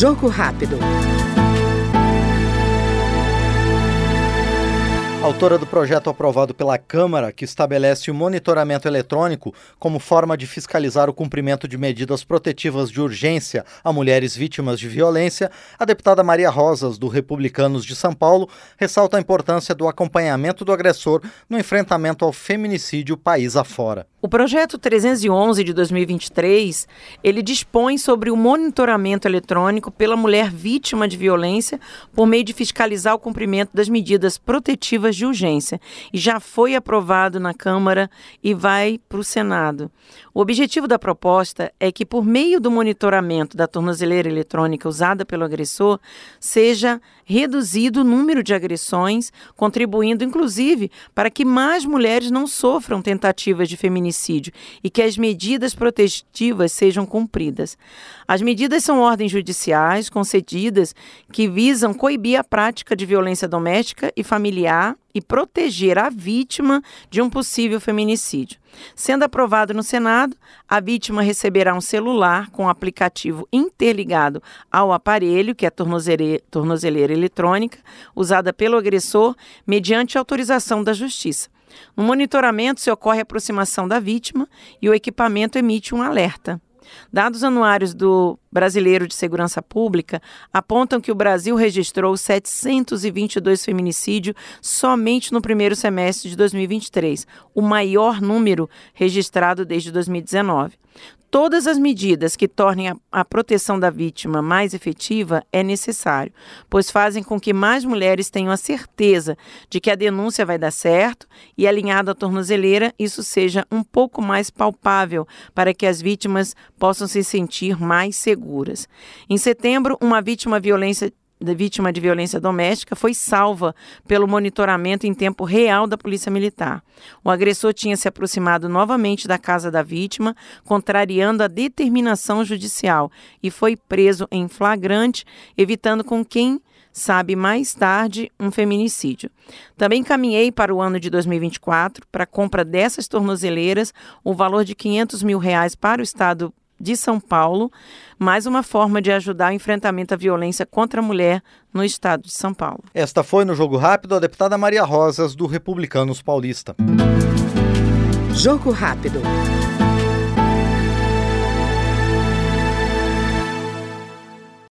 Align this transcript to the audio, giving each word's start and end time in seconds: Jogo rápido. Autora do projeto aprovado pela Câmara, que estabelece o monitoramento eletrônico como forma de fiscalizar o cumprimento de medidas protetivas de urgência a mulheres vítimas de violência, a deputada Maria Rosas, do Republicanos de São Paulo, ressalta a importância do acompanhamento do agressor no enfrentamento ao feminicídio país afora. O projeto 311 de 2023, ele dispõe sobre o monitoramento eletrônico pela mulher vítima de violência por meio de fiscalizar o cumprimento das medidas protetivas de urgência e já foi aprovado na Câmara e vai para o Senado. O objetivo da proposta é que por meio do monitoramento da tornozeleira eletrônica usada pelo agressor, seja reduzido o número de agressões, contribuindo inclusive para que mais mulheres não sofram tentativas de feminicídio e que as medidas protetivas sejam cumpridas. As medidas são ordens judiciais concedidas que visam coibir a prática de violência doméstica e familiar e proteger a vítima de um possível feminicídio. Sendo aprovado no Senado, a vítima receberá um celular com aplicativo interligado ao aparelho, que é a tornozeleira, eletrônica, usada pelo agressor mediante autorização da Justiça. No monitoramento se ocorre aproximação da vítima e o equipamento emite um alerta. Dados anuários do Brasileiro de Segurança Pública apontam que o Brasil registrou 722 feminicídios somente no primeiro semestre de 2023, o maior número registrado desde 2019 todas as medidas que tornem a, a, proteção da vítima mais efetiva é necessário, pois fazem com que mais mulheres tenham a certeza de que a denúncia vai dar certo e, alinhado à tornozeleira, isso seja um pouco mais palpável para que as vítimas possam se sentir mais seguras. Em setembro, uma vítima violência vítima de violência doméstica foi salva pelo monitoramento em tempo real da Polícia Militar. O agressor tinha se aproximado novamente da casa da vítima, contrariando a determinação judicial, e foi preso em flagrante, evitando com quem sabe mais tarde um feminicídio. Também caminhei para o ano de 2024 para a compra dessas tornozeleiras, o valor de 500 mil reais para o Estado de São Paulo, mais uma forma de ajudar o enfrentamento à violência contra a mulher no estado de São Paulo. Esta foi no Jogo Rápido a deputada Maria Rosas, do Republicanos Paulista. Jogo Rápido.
Jogo 0.00 0.30
rápido. 0.30 0.78
Autora 5.30 5.56
do 5.56 5.64
projeto 5.64 6.10
aprovado 6.10 6.52
pela 6.52 6.76
Câmara, 6.76 7.30
que 7.30 7.44
estabelece 7.44 8.10
o 8.10 8.14
monitoramento 8.14 8.88
eletrônico 8.88 9.54
como 9.78 10.00
forma 10.00 10.36
de 10.36 10.44
fiscalizar 10.44 11.08
o 11.08 11.14
cumprimento 11.14 11.68
de 11.68 11.78
medidas 11.78 12.24
protetivas 12.24 12.90
de 12.90 13.00
urgência 13.00 13.64
a 13.84 13.92
mulheres 13.92 14.34
vítimas 14.34 14.78
de 14.80 14.88
violência, 14.88 15.48
a 15.78 15.84
deputada 15.84 16.24
Maria 16.24 16.50
Rosas, 16.50 16.98
do 16.98 17.06
Republicanos 17.06 17.84
de 17.84 17.94
São 17.94 18.12
Paulo, 18.12 18.48
ressalta 18.76 19.16
a 19.16 19.20
importância 19.20 19.72
do 19.72 19.86
acompanhamento 19.86 20.64
do 20.64 20.72
agressor 20.72 21.22
no 21.48 21.56
enfrentamento 21.56 22.24
ao 22.24 22.32
feminicídio 22.32 23.16
país 23.16 23.54
afora. 23.54 24.08
O 24.20 24.28
projeto 24.28 24.76
311 24.76 25.64
de 25.64 25.72
2023, 25.72 26.86
ele 27.24 27.40
dispõe 27.40 27.96
sobre 27.96 28.30
o 28.30 28.36
monitoramento 28.36 29.26
eletrônico 29.26 29.90
pela 29.90 30.14
mulher 30.14 30.50
vítima 30.50 31.08
de 31.08 31.16
violência 31.16 31.80
por 32.12 32.26
meio 32.26 32.44
de 32.44 32.52
fiscalizar 32.52 33.14
o 33.14 33.18
cumprimento 33.18 33.70
das 33.72 33.88
medidas 33.88 34.36
protetivas 34.36 35.19
de 35.20 35.26
urgência 35.26 35.80
e 36.12 36.18
já 36.18 36.40
foi 36.40 36.74
aprovado 36.74 37.38
na 37.38 37.54
Câmara 37.54 38.10
e 38.42 38.52
vai 38.52 38.98
para 39.08 39.20
o 39.20 39.24
Senado. 39.24 39.90
O 40.34 40.40
objetivo 40.40 40.88
da 40.88 40.98
proposta 40.98 41.72
é 41.78 41.92
que 41.92 42.04
por 42.04 42.24
meio 42.24 42.60
do 42.60 42.70
monitoramento 42.70 43.56
da 43.56 43.66
tornozeleira 43.66 44.28
eletrônica 44.28 44.88
usada 44.88 45.24
pelo 45.24 45.44
agressor, 45.44 46.00
seja 46.38 47.00
reduzido 47.24 48.00
o 48.00 48.04
número 48.04 48.42
de 48.42 48.54
agressões, 48.54 49.32
contribuindo 49.56 50.24
inclusive 50.24 50.90
para 51.14 51.30
que 51.30 51.44
mais 51.44 51.84
mulheres 51.84 52.30
não 52.30 52.46
sofram 52.46 53.00
tentativas 53.00 53.68
de 53.68 53.76
feminicídio 53.76 54.52
e 54.82 54.90
que 54.90 55.02
as 55.02 55.16
medidas 55.16 55.74
protetivas 55.74 56.72
sejam 56.72 57.06
cumpridas. 57.06 57.78
As 58.26 58.42
medidas 58.42 58.82
são 58.82 59.00
ordens 59.00 59.30
judiciais 59.30 60.08
concedidas 60.08 60.94
que 61.32 61.48
visam 61.48 61.92
coibir 61.92 62.38
a 62.38 62.44
prática 62.44 62.96
de 62.96 63.06
violência 63.06 63.46
doméstica 63.46 64.12
e 64.16 64.24
familiar 64.24 64.96
e 65.14 65.20
proteger 65.20 65.98
a 65.98 66.08
vítima 66.08 66.82
de 67.08 67.20
um 67.20 67.28
possível 67.28 67.80
feminicídio. 67.80 68.58
Sendo 68.94 69.24
aprovado 69.24 69.74
no 69.74 69.82
Senado, 69.82 70.36
a 70.68 70.80
vítima 70.80 71.22
receberá 71.22 71.74
um 71.74 71.80
celular 71.80 72.50
com 72.50 72.68
aplicativo 72.68 73.48
interligado 73.52 74.42
ao 74.70 74.92
aparelho, 74.92 75.54
que 75.54 75.64
é 75.64 75.68
a 75.68 75.72
tornozeleira, 76.50 77.12
eletrônica, 77.12 77.78
usada 78.14 78.52
pelo 78.52 78.76
agressor 78.76 79.34
mediante 79.66 80.16
autorização 80.16 80.84
da 80.84 80.92
Justiça. 80.92 81.48
No 81.96 82.02
monitoramento 82.02 82.80
se 82.80 82.90
ocorre 82.90 83.20
aproximação 83.20 83.86
da 83.86 84.00
vítima 84.00 84.48
e 84.80 84.88
o 84.88 84.94
equipamento 84.94 85.58
emite 85.58 85.94
um 85.94 86.02
alerta. 86.02 86.60
Dados 87.12 87.44
anuários 87.44 87.94
do 87.94 88.38
Brasileiro 88.50 89.06
de 89.06 89.14
Segurança 89.14 89.62
Pública 89.62 90.20
apontam 90.52 91.00
que 91.00 91.12
o 91.12 91.14
Brasil 91.14 91.54
registrou 91.56 92.16
722 92.16 93.64
feminicídios 93.64 94.36
somente 94.60 95.32
no 95.32 95.40
primeiro 95.40 95.76
semestre 95.76 96.30
de 96.30 96.36
2023, 96.36 97.26
o 97.54 97.62
maior 97.62 98.20
número 98.20 98.68
registrado 98.94 99.64
desde 99.64 99.90
2019 99.90 100.78
todas 101.30 101.66
as 101.66 101.78
medidas 101.78 102.34
que 102.34 102.48
tornem 102.48 102.88
a, 102.88 102.96
a, 103.12 103.24
proteção 103.24 103.78
da 103.78 103.88
vítima 103.88 104.42
mais 104.42 104.74
efetiva 104.74 105.44
é 105.52 105.62
necessário, 105.62 106.32
pois 106.68 106.90
fazem 106.90 107.22
com 107.22 107.38
que 107.38 107.52
mais 107.52 107.84
mulheres 107.84 108.28
tenham 108.28 108.50
a 108.50 108.56
certeza 108.56 109.36
de 109.68 109.80
que 109.80 109.90
a 109.90 109.94
denúncia 109.94 110.44
vai 110.44 110.58
dar 110.58 110.72
certo 110.72 111.28
e, 111.56 111.68
alinhado 111.68 112.10
à 112.10 112.14
tornozeleira, 112.14 112.92
isso 112.98 113.22
seja 113.22 113.64
um 113.70 113.82
pouco 113.82 114.20
mais 114.20 114.50
palpável 114.50 115.26
para 115.54 115.72
que 115.72 115.86
as 115.86 116.02
vítimas 116.02 116.56
possam 116.78 117.06
se 117.06 117.22
sentir 117.22 117.80
mais 117.80 118.16
seguras. 118.16 118.88
Em 119.28 119.38
setembro, 119.38 119.96
uma 120.00 120.20
vítima 120.20 120.58
violência 120.58 121.12
vítima 121.54 121.92
de 121.92 122.00
violência 122.00 122.40
doméstica 122.40 122.94
foi 122.94 123.14
salva 123.14 123.74
pelo 124.06 124.28
monitoramento 124.28 125.06
em 125.06 125.14
tempo 125.14 125.44
real 125.44 125.86
da 125.86 125.96
Polícia 125.96 126.30
Militar. 126.30 126.82
O 127.24 127.30
agressor 127.30 127.72
tinha 127.72 127.96
se 127.96 128.06
aproximado 128.06 128.68
novamente 128.68 129.26
da 129.26 129.38
casa 129.38 129.70
da 129.70 129.82
vítima, 129.82 130.36
contrariando 130.64 131.42
a 131.42 131.48
determinação 131.48 132.44
judicial, 132.44 133.10
e 133.42 133.50
foi 133.50 133.76
preso 133.76 134.28
em 134.30 134.48
flagrante, 134.48 135.24
evitando 135.56 136.04
com 136.04 136.24
quem 136.24 136.60
sabe 136.92 137.36
mais 137.36 137.72
tarde 137.74 138.30
um 138.38 138.50
feminicídio. 138.50 139.30
Também 139.76 140.02
caminhei 140.02 140.50
para 140.50 140.74
o 140.74 140.80
ano 140.80 140.98
de 140.98 141.08
2024 141.08 142.06
para 142.10 142.24
a 142.24 142.26
compra 142.26 142.64
dessas 142.64 143.08
tornozeleiras, 143.08 143.94
o 144.24 144.34
valor 144.34 144.64
de 144.64 144.74
500 144.74 145.22
mil 145.22 145.38
reais 145.38 145.74
para 145.74 146.00
o 146.00 146.04
Estado 146.04 146.52
de 146.80 146.96
São 146.96 147.20
Paulo, 147.20 147.70
mais 148.18 148.46
uma 148.46 148.62
forma 148.62 149.02
de 149.02 149.12
ajudar 149.12 149.50
o 149.50 149.54
enfrentamento 149.54 150.14
à 150.14 150.16
violência 150.16 150.64
contra 150.64 151.00
a 151.00 151.04
mulher 151.04 151.42
no 151.72 151.84
estado 151.84 152.22
de 152.22 152.32
São 152.32 152.54
Paulo. 152.54 152.82
Esta 152.94 153.22
foi 153.22 153.44
no 153.44 153.54
Jogo 153.54 153.76
Rápido 153.76 154.14
a 154.14 154.18
deputada 154.18 154.56
Maria 154.56 154.82
Rosas, 154.82 155.34
do 155.34 155.46
Republicanos 155.46 156.22
Paulista. 156.22 156.74
Jogo 158.32 158.70
Rápido. 158.70 159.20